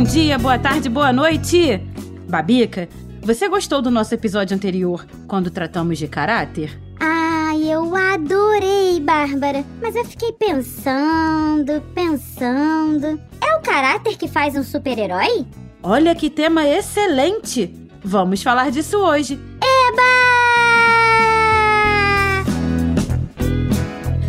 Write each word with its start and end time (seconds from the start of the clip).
Bom 0.00 0.04
dia, 0.04 0.38
boa 0.38 0.58
tarde, 0.58 0.88
boa 0.88 1.12
noite! 1.12 1.78
Babica, 2.26 2.88
você 3.20 3.50
gostou 3.50 3.82
do 3.82 3.90
nosso 3.90 4.14
episódio 4.14 4.56
anterior, 4.56 5.06
quando 5.28 5.50
tratamos 5.50 5.98
de 5.98 6.08
caráter? 6.08 6.80
Ai, 6.98 7.70
eu 7.70 7.94
adorei, 7.94 8.98
Bárbara. 8.98 9.62
Mas 9.78 9.94
eu 9.94 10.06
fiquei 10.06 10.32
pensando, 10.32 11.82
pensando. 11.94 13.20
É 13.46 13.54
o 13.54 13.60
caráter 13.60 14.16
que 14.16 14.26
faz 14.26 14.56
um 14.56 14.62
super-herói? 14.62 15.46
Olha 15.82 16.14
que 16.14 16.30
tema 16.30 16.66
excelente! 16.66 17.70
Vamos 18.02 18.42
falar 18.42 18.70
disso 18.70 18.96
hoje. 18.96 19.38
Eba! 19.62 20.02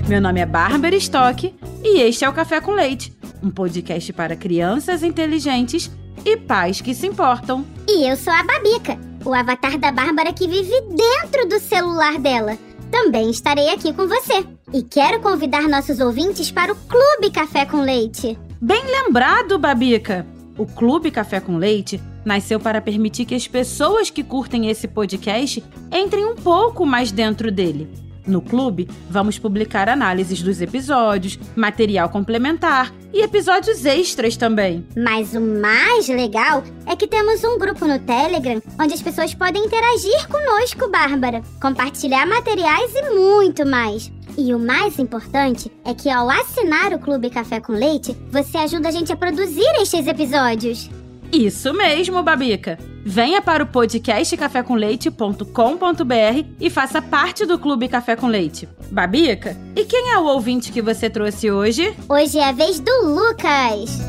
Meu 0.06 0.20
nome 0.20 0.42
é 0.42 0.46
Bárbara 0.46 0.98
Stock 0.98 1.56
e 1.82 2.02
este 2.02 2.26
é 2.26 2.30
o 2.30 2.34
Café 2.34 2.60
com 2.60 2.74
Leite, 2.74 3.18
um 3.42 3.50
podcast 3.50 4.12
para 4.14 4.36
crianças 4.36 5.04
inteligentes 5.04 5.92
e 6.26 6.38
pais 6.38 6.82
que 6.82 6.94
se 6.94 7.08
importam. 7.08 7.66
E 7.88 8.10
eu 8.10 8.16
sou 8.16 8.32
a 8.34 8.44
Babica, 8.44 8.98
o 9.26 9.34
avatar 9.34 9.78
da 9.78 9.92
Bárbara 9.92 10.34
que 10.34 10.48
vive 10.48 10.74
dentro 10.90 11.48
do 11.50 11.60
celular 11.60 12.20
dela. 12.20 12.58
Também 12.92 13.30
estarei 13.30 13.70
aqui 13.70 13.94
com 13.94 14.08
você. 14.08 14.46
E 14.74 14.84
quero 14.84 15.22
convidar 15.22 15.68
nossos 15.68 16.00
ouvintes 16.00 16.52
para 16.52 16.74
o 16.74 16.76
Clube 16.76 17.32
Café 17.34 17.66
com 17.66 17.82
Leite. 17.82 18.38
Bem 18.62 18.84
lembrado, 18.86 19.58
Babica! 19.58 20.26
O 20.58 20.66
Clube 20.66 21.10
Café 21.10 21.40
com 21.40 21.58
Leite 21.58 22.00
nasceu 22.24 22.60
para 22.60 22.82
permitir 22.82 23.26
que 23.26 23.34
as 23.34 23.48
pessoas 23.48 24.10
que 24.10 24.24
curtem 24.24 24.70
esse 24.70 24.88
podcast 24.88 25.64
entrem 25.92 26.26
um 26.26 26.36
pouco 26.36 26.86
mais 26.86 27.12
dentro 27.12 27.52
dele. 27.52 27.90
No 28.26 28.42
clube, 28.42 28.88
vamos 29.10 29.40
publicar 29.40 29.90
análises 29.90 30.42
dos 30.42 30.62
episódios, 30.62 31.40
material 31.56 32.10
complementar 32.10 32.94
e 33.14 33.22
episódios 33.22 33.86
extras 33.86 34.38
também. 34.38 34.86
Mas 34.96 35.34
o 35.34 35.42
mais 35.42 36.08
legal 36.08 36.64
é 36.86 36.96
que 36.96 37.08
temos 37.08 37.44
um 37.44 37.58
grupo 37.58 37.86
no 37.86 38.00
Telegram 38.00 38.62
onde 38.80 38.94
as 38.94 39.02
pessoas 39.02 39.34
podem 39.34 39.66
interagir 39.66 40.28
conosco, 40.28 40.90
Bárbara, 40.90 41.42
compartilhar 41.62 42.26
materiais 42.26 42.92
e 42.96 43.10
muito 43.12 43.66
mais. 43.66 44.12
E 44.38 44.54
o 44.54 44.60
mais 44.60 44.98
importante 44.98 45.72
é 45.84 45.94
que 45.94 46.10
ao 46.10 46.30
assinar 46.30 46.94
o 46.94 47.00
Clube 47.00 47.30
Café 47.30 47.60
com 47.60 47.74
Leite, 47.74 48.16
você 48.32 48.58
ajuda 48.58 48.88
a 48.88 48.92
gente 48.92 49.12
a 49.12 49.16
produzir 49.16 49.70
estes 49.82 50.08
episódios. 50.08 50.90
Isso 51.32 51.74
mesmo, 51.74 52.24
Babica! 52.24 52.78
Venha 53.04 53.42
para 53.42 53.64
o 53.64 53.68
podcast 53.68 54.38
cafécomleite.com.br 54.38 56.46
e 56.60 56.70
faça 56.70 57.02
parte 57.02 57.46
do 57.46 57.58
Clube 57.58 57.88
Café 57.88 58.16
com 58.16 58.28
Leite. 58.28 58.70
Babica, 58.92 59.58
e 59.76 59.84
quem 59.86 60.12
é 60.12 60.20
o 60.20 60.26
ouvinte 60.26 60.72
que 60.72 60.82
você 60.82 61.10
trouxe 61.10 61.50
hoje? 61.50 61.96
Hoje 62.08 62.38
é 62.38 62.46
a 62.46 62.52
vez 62.52 62.80
do 62.80 62.92
Lucas. 63.04 64.00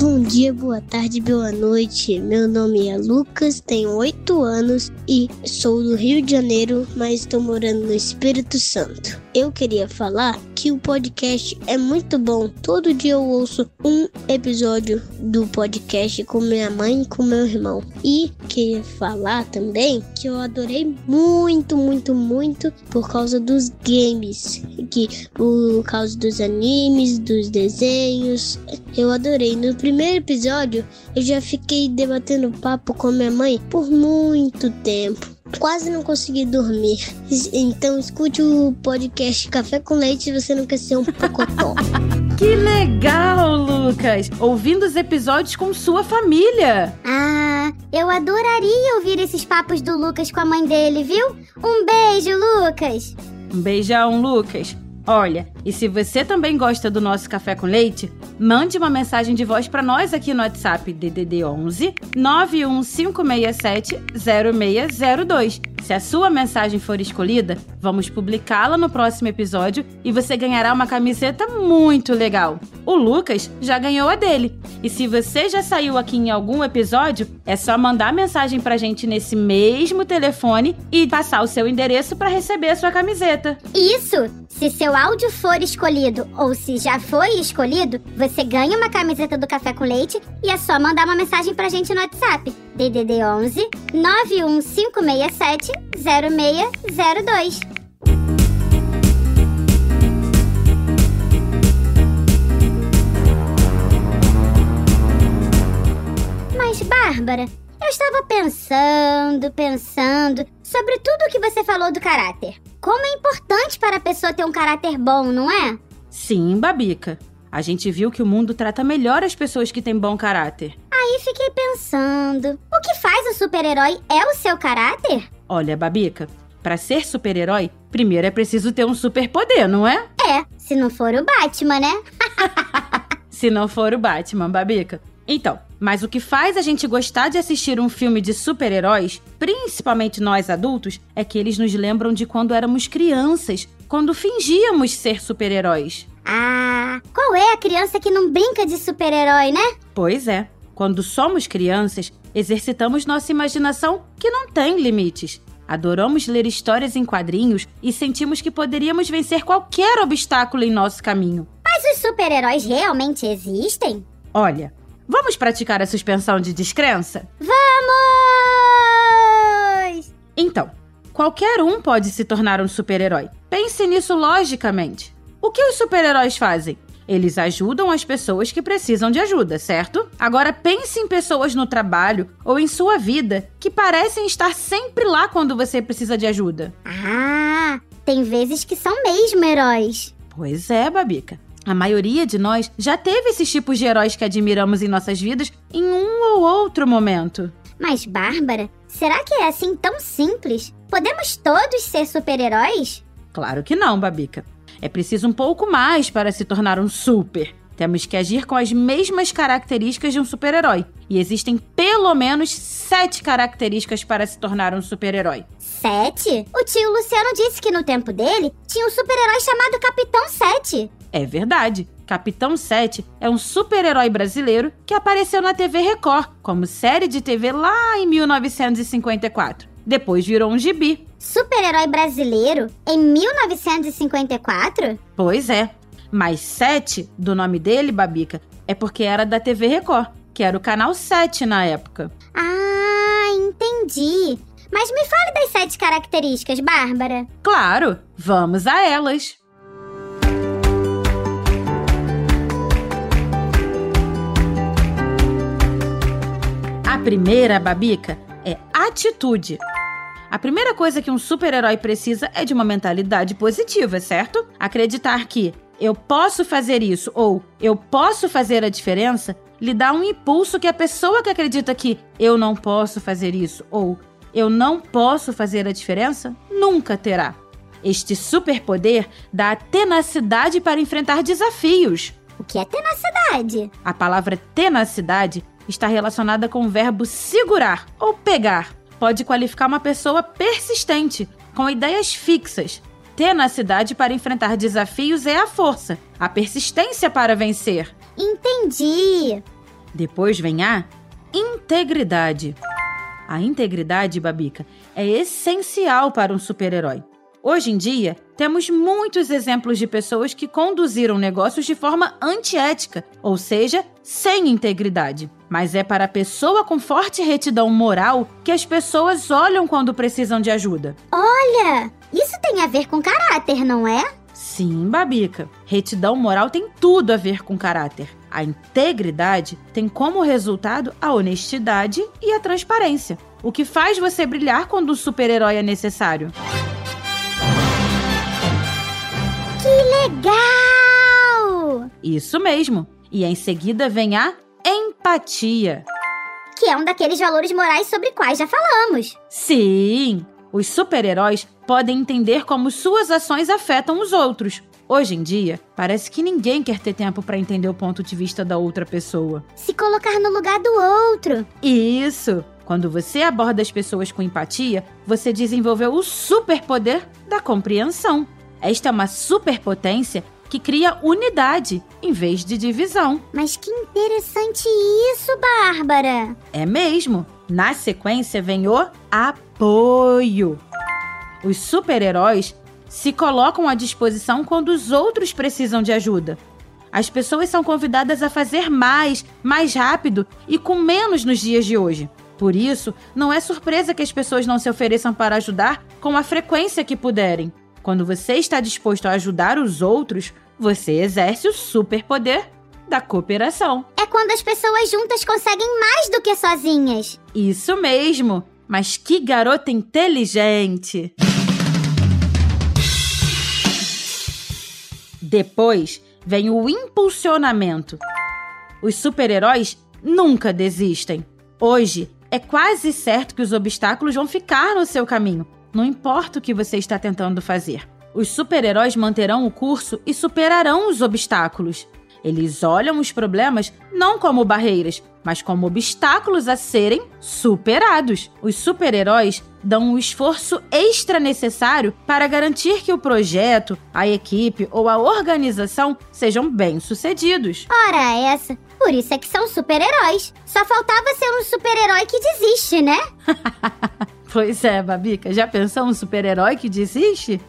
Bom 0.00 0.20
dia, 0.20 0.52
boa 0.52 0.80
tarde, 0.80 1.20
boa 1.20 1.52
noite. 1.52 2.18
Meu 2.18 2.48
nome 2.48 2.88
é 2.88 2.96
Lucas, 2.96 3.60
tenho 3.60 3.90
8 3.90 4.42
anos 4.42 4.90
e 5.06 5.28
sou 5.44 5.82
do 5.82 5.94
Rio 5.94 6.22
de 6.22 6.32
Janeiro, 6.32 6.86
mas 6.96 7.20
estou 7.20 7.40
morando 7.40 7.86
no 7.86 7.92
Espírito 7.92 8.58
Santo. 8.58 9.25
Eu 9.36 9.52
queria 9.52 9.86
falar 9.86 10.40
que 10.54 10.72
o 10.72 10.78
podcast 10.78 11.58
é 11.66 11.76
muito 11.76 12.18
bom. 12.18 12.48
Todo 12.62 12.94
dia 12.94 13.12
eu 13.12 13.22
ouço 13.22 13.70
um 13.84 14.08
episódio 14.28 15.02
do 15.20 15.46
podcast 15.48 16.24
com 16.24 16.40
minha 16.40 16.70
mãe 16.70 17.02
e 17.02 17.06
com 17.06 17.22
meu 17.22 17.44
irmão. 17.44 17.82
E 18.02 18.32
queria 18.48 18.82
falar 18.82 19.44
também 19.50 20.02
que 20.18 20.26
eu 20.26 20.38
adorei 20.38 20.96
muito, 21.06 21.76
muito, 21.76 22.14
muito 22.14 22.72
por 22.88 23.10
causa 23.10 23.38
dos 23.38 23.68
games, 23.84 24.62
que 24.90 25.28
por 25.34 25.84
causa 25.84 26.16
dos 26.16 26.40
animes, 26.40 27.18
dos 27.18 27.50
desenhos. 27.50 28.58
Eu 28.96 29.10
adorei. 29.10 29.54
No 29.54 29.74
primeiro 29.74 30.16
episódio, 30.16 30.82
eu 31.14 31.20
já 31.20 31.42
fiquei 31.42 31.90
debatendo 31.90 32.50
papo 32.52 32.94
com 32.94 33.12
minha 33.12 33.30
mãe 33.30 33.60
por 33.68 33.90
muito 33.90 34.70
tempo. 34.82 35.35
Quase 35.58 35.90
não 35.90 36.02
consegui 36.02 36.44
dormir. 36.44 37.14
Então 37.52 37.98
escute 37.98 38.42
o 38.42 38.74
podcast 38.82 39.48
Café 39.48 39.80
com 39.80 39.94
Leite 39.94 40.24
se 40.24 40.32
você 40.32 40.54
não 40.54 40.66
quer 40.66 40.78
ser 40.78 40.96
um 40.96 41.04
pocotó. 41.04 41.74
Que 42.36 42.54
legal, 42.54 43.56
Lucas! 43.56 44.28
Ouvindo 44.38 44.84
os 44.84 44.94
episódios 44.94 45.56
com 45.56 45.72
sua 45.72 46.04
família. 46.04 46.94
Ah, 47.02 47.72
eu 47.90 48.10
adoraria 48.10 48.96
ouvir 48.96 49.18
esses 49.18 49.42
papos 49.42 49.80
do 49.80 49.96
Lucas 49.96 50.30
com 50.30 50.40
a 50.40 50.44
mãe 50.44 50.66
dele, 50.66 51.02
viu? 51.02 51.34
Um 51.64 51.86
beijo, 51.86 52.32
Lucas. 52.36 53.16
Um 53.54 53.62
beijão, 53.62 54.20
Lucas. 54.20 54.76
Olha, 55.06 55.46
e 55.64 55.72
se 55.72 55.86
você 55.86 56.24
também 56.24 56.58
gosta 56.58 56.90
do 56.90 57.00
nosso 57.00 57.30
café 57.30 57.54
com 57.54 57.66
leite, 57.66 58.10
mande 58.40 58.76
uma 58.76 58.90
mensagem 58.90 59.36
de 59.36 59.44
voz 59.44 59.68
para 59.68 59.80
nós 59.80 60.12
aqui 60.12 60.34
no 60.34 60.42
WhatsApp 60.42 60.92
DDD 60.92 61.44
11 61.44 61.94
91567 62.16 64.00
0602. 64.12 65.60
Se 65.86 65.92
a 65.92 66.00
sua 66.00 66.28
mensagem 66.28 66.80
for 66.80 67.00
escolhida, 67.00 67.56
vamos 67.80 68.10
publicá-la 68.10 68.76
no 68.76 68.90
próximo 68.90 69.28
episódio 69.28 69.86
e 70.02 70.10
você 70.10 70.36
ganhará 70.36 70.72
uma 70.72 70.88
camiseta 70.88 71.46
muito 71.46 72.12
legal. 72.12 72.58
O 72.84 72.96
Lucas 72.96 73.48
já 73.60 73.78
ganhou 73.78 74.08
a 74.08 74.16
dele. 74.16 74.58
E 74.82 74.90
se 74.90 75.06
você 75.06 75.48
já 75.48 75.62
saiu 75.62 75.96
aqui 75.96 76.16
em 76.16 76.30
algum 76.30 76.64
episódio, 76.64 77.28
é 77.46 77.54
só 77.54 77.78
mandar 77.78 78.12
mensagem 78.12 78.58
pra 78.58 78.76
gente 78.76 79.06
nesse 79.06 79.36
mesmo 79.36 80.04
telefone 80.04 80.76
e 80.90 81.06
passar 81.06 81.40
o 81.42 81.46
seu 81.46 81.68
endereço 81.68 82.16
para 82.16 82.28
receber 82.28 82.70
a 82.70 82.76
sua 82.76 82.90
camiseta. 82.90 83.56
Isso! 83.72 84.45
Se 84.58 84.70
seu 84.70 84.96
áudio 84.96 85.30
for 85.30 85.62
escolhido 85.62 86.26
ou 86.34 86.54
se 86.54 86.78
já 86.78 86.98
foi 86.98 87.28
escolhido, 87.40 88.00
você 88.16 88.42
ganha 88.42 88.74
uma 88.78 88.88
camiseta 88.88 89.36
do 89.36 89.46
Café 89.46 89.74
com 89.74 89.84
Leite 89.84 90.18
e 90.42 90.48
é 90.48 90.56
só 90.56 90.80
mandar 90.80 91.04
uma 91.04 91.14
mensagem 91.14 91.54
pra 91.54 91.68
gente 91.68 91.92
no 91.94 92.00
WhatsApp. 92.00 92.50
DDD 92.74 93.22
11 93.22 93.68
91567 93.92 95.70
0602. 95.98 97.60
Mas, 106.56 106.80
Bárbara, 106.80 107.44
eu 107.82 107.88
estava 107.88 108.22
pensando, 108.22 109.52
pensando 109.52 110.46
sobre 110.62 110.98
tudo 111.00 111.30
que 111.30 111.38
você 111.40 111.62
falou 111.62 111.92
do 111.92 112.00
caráter. 112.00 112.65
Como 112.86 113.04
é 113.04 113.14
importante 113.14 113.80
para 113.80 113.96
a 113.96 114.00
pessoa 114.00 114.32
ter 114.32 114.44
um 114.44 114.52
caráter 114.52 114.96
bom, 114.96 115.24
não 115.24 115.50
é? 115.50 115.76
Sim, 116.08 116.60
Babica. 116.60 117.18
A 117.50 117.60
gente 117.60 117.90
viu 117.90 118.12
que 118.12 118.22
o 118.22 118.26
mundo 118.26 118.54
trata 118.54 118.84
melhor 118.84 119.24
as 119.24 119.34
pessoas 119.34 119.72
que 119.72 119.82
têm 119.82 119.98
bom 119.98 120.16
caráter. 120.16 120.76
Aí 120.88 121.18
fiquei 121.18 121.50
pensando: 121.50 122.56
o 122.72 122.80
que 122.80 122.94
faz 122.94 123.26
o 123.26 123.38
super-herói 123.38 123.98
é 124.08 124.24
o 124.26 124.36
seu 124.36 124.56
caráter? 124.56 125.28
Olha, 125.48 125.76
Babica, 125.76 126.28
para 126.62 126.76
ser 126.76 127.04
super-herói, 127.04 127.72
primeiro 127.90 128.28
é 128.28 128.30
preciso 128.30 128.70
ter 128.70 128.84
um 128.84 128.94
superpoder, 128.94 129.66
não 129.66 129.84
é? 129.84 130.06
É, 130.24 130.44
se 130.56 130.76
não 130.76 130.88
for 130.88 131.12
o 131.12 131.24
Batman, 131.24 131.80
né? 131.80 132.02
Se 133.28 133.50
não 133.50 133.66
for 133.66 133.92
o 133.92 133.98
Batman, 133.98 134.48
Babica. 134.48 135.00
Então, 135.26 135.58
mas 135.78 136.02
o 136.02 136.08
que 136.08 136.20
faz 136.20 136.56
a 136.56 136.62
gente 136.62 136.86
gostar 136.86 137.28
de 137.28 137.38
assistir 137.38 137.78
um 137.78 137.88
filme 137.88 138.20
de 138.20 138.32
super-heróis, 138.32 139.20
principalmente 139.38 140.20
nós 140.20 140.48
adultos, 140.48 141.00
é 141.14 141.24
que 141.24 141.38
eles 141.38 141.58
nos 141.58 141.72
lembram 141.74 142.12
de 142.12 142.26
quando 142.26 142.54
éramos 142.54 142.86
crianças, 142.86 143.68
quando 143.88 144.14
fingíamos 144.14 144.92
ser 144.92 145.22
super-heróis. 145.22 146.06
Ah, 146.24 147.00
qual 147.14 147.34
é 147.34 147.52
a 147.52 147.56
criança 147.56 148.00
que 148.00 148.10
não 148.10 148.32
brinca 148.32 148.66
de 148.66 148.76
super-herói, 148.78 149.52
né? 149.52 149.76
Pois 149.94 150.26
é, 150.26 150.48
quando 150.74 151.02
somos 151.02 151.46
crianças, 151.46 152.12
exercitamos 152.34 153.06
nossa 153.06 153.30
imaginação 153.30 154.02
que 154.18 154.30
não 154.30 154.48
tem 154.48 154.80
limites. 154.80 155.40
Adoramos 155.68 156.28
ler 156.28 156.46
histórias 156.46 156.94
em 156.94 157.04
quadrinhos 157.04 157.66
e 157.82 157.92
sentimos 157.92 158.40
que 158.40 158.50
poderíamos 158.50 159.08
vencer 159.08 159.44
qualquer 159.44 159.98
obstáculo 159.98 160.62
em 160.62 160.70
nosso 160.70 161.02
caminho. 161.02 161.46
Mas 161.64 161.96
os 161.96 162.02
super-heróis 162.02 162.64
realmente 162.64 163.26
existem? 163.26 164.04
Olha, 164.32 164.72
vamos 165.08 165.36
praticar 165.36 165.80
a 165.82 165.86
suspensão 165.86 166.40
de 166.40 166.52
descrença? 166.52 167.28
Vamos! 167.38 167.56
Então, 170.36 170.70
qualquer 171.12 171.62
um 171.62 171.80
pode 171.80 172.10
se 172.10 172.24
tornar 172.24 172.60
um 172.60 172.68
super-herói. 172.68 173.28
Pense 173.48 173.86
nisso 173.86 174.14
logicamente. 174.14 175.14
O 175.40 175.50
que 175.50 175.62
os 175.62 175.76
super-heróis 175.76 176.36
fazem? 176.36 176.78
Eles 177.08 177.38
ajudam 177.38 177.90
as 177.90 178.04
pessoas 178.04 178.50
que 178.50 178.60
precisam 178.60 179.10
de 179.10 179.20
ajuda, 179.20 179.58
certo? 179.58 180.08
Agora 180.18 180.52
pense 180.52 180.98
em 180.98 181.06
pessoas 181.06 181.54
no 181.54 181.66
trabalho 181.66 182.28
ou 182.44 182.58
em 182.58 182.66
sua 182.66 182.98
vida 182.98 183.48
que 183.60 183.70
parecem 183.70 184.26
estar 184.26 184.54
sempre 184.54 185.04
lá 185.04 185.28
quando 185.28 185.56
você 185.56 185.80
precisa 185.80 186.18
de 186.18 186.26
ajuda. 186.26 186.74
Ah, 186.84 187.80
tem 188.04 188.24
vezes 188.24 188.64
que 188.64 188.74
são 188.74 189.02
mesmo 189.04 189.44
heróis. 189.44 190.14
Pois 190.34 190.68
é, 190.68 190.90
Babica. 190.90 191.38
A 191.66 191.74
maioria 191.74 192.24
de 192.24 192.38
nós 192.38 192.70
já 192.78 192.96
teve 192.96 193.30
esses 193.30 193.50
tipos 193.50 193.76
de 193.76 193.86
heróis 193.86 194.14
que 194.14 194.24
admiramos 194.24 194.82
em 194.82 194.88
nossas 194.88 195.20
vidas 195.20 195.52
em 195.74 195.82
um 195.82 196.36
ou 196.36 196.42
outro 196.42 196.86
momento. 196.86 197.52
Mas, 197.76 198.06
Bárbara, 198.06 198.70
será 198.86 199.24
que 199.24 199.34
é 199.34 199.48
assim 199.48 199.74
tão 199.74 199.98
simples? 199.98 200.72
Podemos 200.88 201.36
todos 201.36 201.82
ser 201.82 202.06
super-heróis? 202.06 203.04
Claro 203.32 203.64
que 203.64 203.74
não, 203.74 203.98
Babica. 203.98 204.44
É 204.80 204.88
preciso 204.88 205.26
um 205.26 205.32
pouco 205.32 205.68
mais 205.68 206.08
para 206.08 206.30
se 206.30 206.44
tornar 206.44 206.78
um 206.78 206.88
super. 206.88 207.52
Temos 207.76 208.06
que 208.06 208.16
agir 208.16 208.46
com 208.46 208.54
as 208.54 208.72
mesmas 208.72 209.32
características 209.32 210.12
de 210.12 210.20
um 210.20 210.24
super-herói. 210.24 210.86
E 211.10 211.18
existem 211.18 211.58
pelo 211.58 212.14
menos 212.14 212.50
sete 212.50 213.22
características 213.24 214.04
para 214.04 214.24
se 214.24 214.38
tornar 214.38 214.72
um 214.72 214.80
super-herói. 214.80 215.44
Sete? 215.58 216.46
O 216.54 216.64
tio 216.64 216.90
Luciano 216.90 217.34
disse 217.34 217.60
que 217.60 217.72
no 217.72 217.82
tempo 217.82 218.12
dele 218.12 218.52
tinha 218.68 218.86
um 218.86 218.90
super-herói 218.90 219.40
chamado 219.40 219.80
Capitão 219.80 220.28
Sete. 220.28 220.90
É 221.16 221.24
verdade. 221.24 221.88
Capitão 222.06 222.58
7 222.58 223.02
é 223.18 223.30
um 223.30 223.38
super-herói 223.38 224.10
brasileiro 224.10 224.70
que 224.84 224.92
apareceu 224.92 225.40
na 225.40 225.54
TV 225.54 225.78
Record 225.78 226.28
como 226.42 226.66
série 226.66 227.08
de 227.08 227.22
TV 227.22 227.52
lá 227.52 227.96
em 227.96 228.06
1954. 228.06 229.66
Depois 229.86 230.26
virou 230.26 230.52
um 230.52 230.58
gibi. 230.58 231.08
Super-herói 231.18 231.86
brasileiro 231.86 232.66
em 232.86 232.98
1954? 232.98 234.98
Pois 235.16 235.48
é. 235.48 235.70
Mas 236.12 236.40
7 236.40 237.08
do 237.16 237.34
nome 237.34 237.58
dele, 237.58 237.92
Babica, 237.92 238.42
é 238.68 238.74
porque 238.74 239.02
era 239.02 239.24
da 239.24 239.40
TV 239.40 239.68
Record, 239.68 240.08
que 240.34 240.42
era 240.42 240.54
o 240.54 240.60
canal 240.60 240.92
7 240.92 241.46
na 241.46 241.64
época. 241.64 242.12
Ah, 242.34 243.28
entendi. 243.34 244.38
Mas 244.70 244.92
me 244.92 245.02
fale 245.06 245.32
das 245.32 245.48
sete 245.50 245.78
características, 245.78 246.60
Bárbara. 246.60 247.26
Claro, 247.42 248.00
vamos 248.18 248.66
a 248.66 248.82
elas. 248.82 249.38
A 256.96 256.98
primeira, 256.98 257.60
Babica, 257.60 258.18
é 258.42 258.56
atitude. 258.72 259.58
A 260.30 260.38
primeira 260.38 260.74
coisa 260.74 261.02
que 261.02 261.10
um 261.10 261.18
super-herói 261.18 261.76
precisa 261.76 262.30
é 262.32 262.42
de 262.42 262.54
uma 262.54 262.64
mentalidade 262.64 263.34
positiva, 263.34 264.00
certo? 264.00 264.46
Acreditar 264.58 265.26
que 265.26 265.52
eu 265.78 265.94
posso 265.94 266.42
fazer 266.42 266.82
isso 266.82 267.12
ou 267.14 267.44
eu 267.60 267.76
posso 267.76 268.30
fazer 268.30 268.64
a 268.64 268.70
diferença 268.70 269.36
lhe 269.60 269.74
dá 269.74 269.92
um 269.92 270.02
impulso 270.02 270.58
que 270.58 270.66
a 270.66 270.72
pessoa 270.72 271.22
que 271.22 271.28
acredita 271.28 271.74
que 271.74 271.98
eu 272.18 272.38
não 272.38 272.56
posso 272.56 272.98
fazer 272.98 273.34
isso 273.34 273.62
ou 273.70 273.98
eu 274.32 274.48
não 274.48 274.80
posso 274.80 275.34
fazer 275.34 275.68
a 275.68 275.72
diferença 275.72 276.34
nunca 276.50 276.96
terá. 276.96 277.34
Este 277.84 278.16
superpoder 278.16 279.06
dá 279.30 279.50
a 279.50 279.56
tenacidade 279.56 280.62
para 280.62 280.80
enfrentar 280.80 281.22
desafios. 281.22 282.14
O 282.38 282.42
que 282.42 282.58
é 282.58 282.64
tenacidade? 282.64 283.70
A 283.84 283.92
palavra 283.92 284.38
tenacidade 284.54 285.44
está 285.68 285.86
relacionada 285.86 286.48
com 286.48 286.66
o 286.66 286.68
verbo 286.68 287.04
segurar 287.04 287.86
ou 287.98 288.14
pegar. 288.14 288.74
Pode 288.98 289.24
qualificar 289.24 289.66
uma 289.66 289.80
pessoa 289.80 290.22
persistente, 290.22 291.28
com 291.54 291.68
ideias 291.68 292.14
fixas. 292.14 292.82
Tenacidade 293.14 293.94
para 293.94 294.12
enfrentar 294.12 294.56
desafios 294.56 295.26
é 295.26 295.36
a 295.36 295.46
força, 295.46 295.98
a 296.18 296.28
persistência 296.28 297.08
para 297.08 297.34
vencer. 297.34 297.94
Entendi. 298.16 299.42
Depois 299.94 300.38
vem 300.38 300.62
a 300.62 300.84
integridade. 301.32 302.54
A 303.26 303.40
integridade, 303.40 304.20
Babica, 304.20 304.64
é 304.94 305.06
essencial 305.06 306.12
para 306.12 306.32
um 306.32 306.38
super-herói. 306.38 307.02
Hoje 307.48 307.70
em 307.70 307.76
dia, 307.76 308.16
temos 308.36 308.68
muitos 308.68 309.30
exemplos 309.30 309.78
de 309.78 309.86
pessoas 309.86 310.34
que 310.34 310.48
conduziram 310.48 311.16
negócios 311.16 311.64
de 311.64 311.76
forma 311.76 312.14
antiética, 312.20 313.04
ou 313.22 313.38
seja, 313.38 313.84
sem 314.02 314.48
integridade. 314.48 315.30
Mas 315.48 315.72
é 315.72 315.84
para 315.84 316.06
a 316.06 316.08
pessoa 316.08 316.64
com 316.64 316.80
forte 316.80 317.22
retidão 317.22 317.70
moral 317.70 318.28
que 318.42 318.50
as 318.50 318.64
pessoas 318.64 319.30
olham 319.30 319.64
quando 319.68 319.94
precisam 319.94 320.40
de 320.40 320.50
ajuda. 320.50 320.96
Olha, 321.12 321.88
isso 322.12 322.36
tem 322.42 322.62
a 322.62 322.66
ver 322.66 322.88
com 322.88 323.00
caráter, 323.00 323.64
não 323.64 323.86
é? 323.86 324.02
Sim, 324.34 324.90
Babica. 324.90 325.48
Retidão 325.66 326.16
moral 326.16 326.50
tem 326.50 326.66
tudo 326.80 327.12
a 327.12 327.16
ver 327.16 327.44
com 327.44 327.56
caráter. 327.56 328.08
A 328.28 328.42
integridade 328.42 329.56
tem 329.72 329.88
como 329.88 330.20
resultado 330.20 330.92
a 331.00 331.12
honestidade 331.14 332.04
e 332.20 332.32
a 332.32 332.40
transparência, 332.40 333.16
o 333.40 333.52
que 333.52 333.64
faz 333.64 333.98
você 334.00 334.26
brilhar 334.26 334.66
quando 334.66 334.90
um 334.90 334.96
super-herói 334.96 335.54
é 335.54 335.62
necessário. 335.62 336.32
Legal! 340.06 341.90
Isso 342.02 342.38
mesmo. 342.38 342.86
E 343.10 343.24
em 343.24 343.34
seguida 343.34 343.88
vem 343.88 344.16
a 344.16 344.34
empatia. 344.64 345.84
Que 346.58 346.66
é 346.66 346.76
um 346.76 346.84
daqueles 346.84 347.18
valores 347.18 347.52
morais 347.52 347.86
sobre 347.86 348.12
quais 348.12 348.38
já 348.38 348.46
falamos. 348.46 349.18
Sim! 349.28 350.24
Os 350.52 350.66
super-heróis 350.66 351.46
podem 351.66 351.98
entender 351.98 352.44
como 352.44 352.70
suas 352.70 353.10
ações 353.10 353.50
afetam 353.50 354.00
os 354.00 354.12
outros. 354.12 354.62
Hoje 354.88 355.16
em 355.16 355.22
dia, 355.22 355.60
parece 355.74 356.10
que 356.10 356.22
ninguém 356.22 356.62
quer 356.62 356.78
ter 356.78 356.94
tempo 356.94 357.20
para 357.20 357.36
entender 357.36 357.68
o 357.68 357.74
ponto 357.74 358.02
de 358.02 358.14
vista 358.14 358.44
da 358.44 358.56
outra 358.56 358.86
pessoa. 358.86 359.44
Se 359.56 359.74
colocar 359.74 360.18
no 360.20 360.30
lugar 360.30 360.60
do 360.60 360.70
outro. 361.12 361.46
Isso! 361.60 362.44
Quando 362.64 362.90
você 362.90 363.22
aborda 363.22 363.62
as 363.62 363.70
pessoas 363.70 364.10
com 364.10 364.22
empatia, 364.22 364.84
você 365.06 365.32
desenvolveu 365.32 365.92
o 365.92 366.02
superpoder 366.02 367.06
da 367.28 367.40
compreensão. 367.40 368.26
Esta 368.60 368.88
é 368.88 368.92
uma 368.92 369.06
superpotência 369.06 370.24
que 370.48 370.58
cria 370.58 370.98
unidade 371.02 371.82
em 372.02 372.12
vez 372.12 372.44
de 372.44 372.56
divisão. 372.56 373.20
Mas 373.32 373.56
que 373.56 373.70
interessante 373.70 374.68
isso, 375.12 375.32
Bárbara! 375.40 376.36
É 376.52 376.64
mesmo. 376.64 377.26
Na 377.48 377.74
sequência 377.74 378.42
vem 378.42 378.66
o 378.66 378.86
apoio. 379.10 380.58
Os 381.44 381.56
super-heróis 381.58 382.54
se 382.88 383.12
colocam 383.12 383.68
à 383.68 383.74
disposição 383.74 384.44
quando 384.44 384.70
os 384.70 384.90
outros 384.90 385.32
precisam 385.32 385.82
de 385.82 385.92
ajuda. 385.92 386.38
As 386.90 387.10
pessoas 387.10 387.48
são 387.48 387.62
convidadas 387.62 388.22
a 388.22 388.30
fazer 388.30 388.70
mais, 388.70 389.24
mais 389.42 389.74
rápido 389.74 390.26
e 390.48 390.58
com 390.58 390.76
menos 390.76 391.24
nos 391.24 391.38
dias 391.38 391.66
de 391.66 391.76
hoje. 391.76 392.08
Por 392.38 392.54
isso, 392.54 392.94
não 393.14 393.32
é 393.32 393.40
surpresa 393.40 393.94
que 393.94 394.02
as 394.02 394.12
pessoas 394.12 394.46
não 394.46 394.58
se 394.58 394.68
ofereçam 394.68 395.12
para 395.12 395.36
ajudar 395.36 395.84
com 396.00 396.16
a 396.16 396.22
frequência 396.22 396.84
que 396.84 396.96
puderem. 396.96 397.52
Quando 397.86 398.04
você 398.04 398.32
está 398.32 398.58
disposto 398.58 399.06
a 399.06 399.12
ajudar 399.12 399.58
os 399.58 399.80
outros, 399.80 400.34
você 400.58 400.94
exerce 400.94 401.46
o 401.46 401.52
superpoder 401.52 402.50
da 402.88 403.00
cooperação. 403.00 403.86
É 403.96 404.04
quando 404.04 404.32
as 404.32 404.42
pessoas 404.42 404.90
juntas 404.90 405.24
conseguem 405.24 405.78
mais 405.78 406.08
do 406.08 406.20
que 406.20 406.34
sozinhas. 406.34 407.20
Isso 407.32 407.80
mesmo! 407.80 408.42
Mas 408.66 408.96
que 408.96 409.20
garota 409.20 409.70
inteligente! 409.70 411.14
Depois 415.22 416.02
vem 416.26 416.50
o 416.50 416.68
impulsionamento. 416.68 417.96
Os 418.82 418.96
super-heróis 418.96 419.78
nunca 420.02 420.52
desistem. 420.52 421.24
Hoje 421.60 422.10
é 422.32 422.40
quase 422.40 422.92
certo 422.92 423.36
que 423.36 423.42
os 423.42 423.52
obstáculos 423.52 424.16
vão 424.16 424.26
ficar 424.26 424.74
no 424.74 424.84
seu 424.84 425.06
caminho, 425.06 425.46
não 425.76 425.84
importa 425.84 426.38
o 426.38 426.42
que 426.42 426.54
você 426.54 426.78
está 426.78 426.98
tentando 426.98 427.42
fazer. 427.42 427.86
Os 428.14 428.28
super-heróis 428.28 428.96
manterão 428.96 429.46
o 429.46 429.50
curso 429.50 430.00
e 430.06 430.14
superarão 430.14 430.88
os 430.88 431.02
obstáculos. 431.02 431.86
Eles 432.24 432.64
olham 432.64 432.98
os 432.98 433.12
problemas 433.12 433.72
não 433.92 434.18
como 434.18 434.44
barreiras, 434.44 435.02
mas 435.22 435.42
como 435.42 435.66
obstáculos 435.66 436.48
a 436.48 436.56
serem 436.56 437.06
superados. 437.20 438.30
Os 438.42 438.56
super-heróis 438.56 439.44
dão 439.62 439.92
o 439.92 439.98
esforço 439.98 440.60
extra 440.72 441.20
necessário 441.20 441.94
para 442.06 442.26
garantir 442.26 442.82
que 442.82 442.92
o 442.92 442.98
projeto, 442.98 443.78
a 443.92 444.08
equipe 444.08 444.66
ou 444.72 444.88
a 444.88 444.98
organização 444.98 445.96
sejam 446.10 446.50
bem-sucedidos. 446.50 447.66
Ora, 447.88 448.32
essa. 448.32 448.56
Por 448.78 448.94
isso 448.94 449.12
é 449.12 449.18
que 449.18 449.28
são 449.28 449.46
super-heróis. 449.46 450.32
Só 450.46 450.64
faltava 450.64 451.14
ser 451.16 451.30
um 451.38 451.44
super-herói 451.44 452.06
que 452.06 452.18
desiste, 452.18 452.80
né? 452.80 452.98
pois 454.32 454.64
é, 454.64 454.82
Babica. 454.82 455.32
Já 455.32 455.46
pensou 455.46 455.84
um 455.84 455.94
super-herói 455.94 456.56
que 456.56 456.68
desiste? 456.68 457.40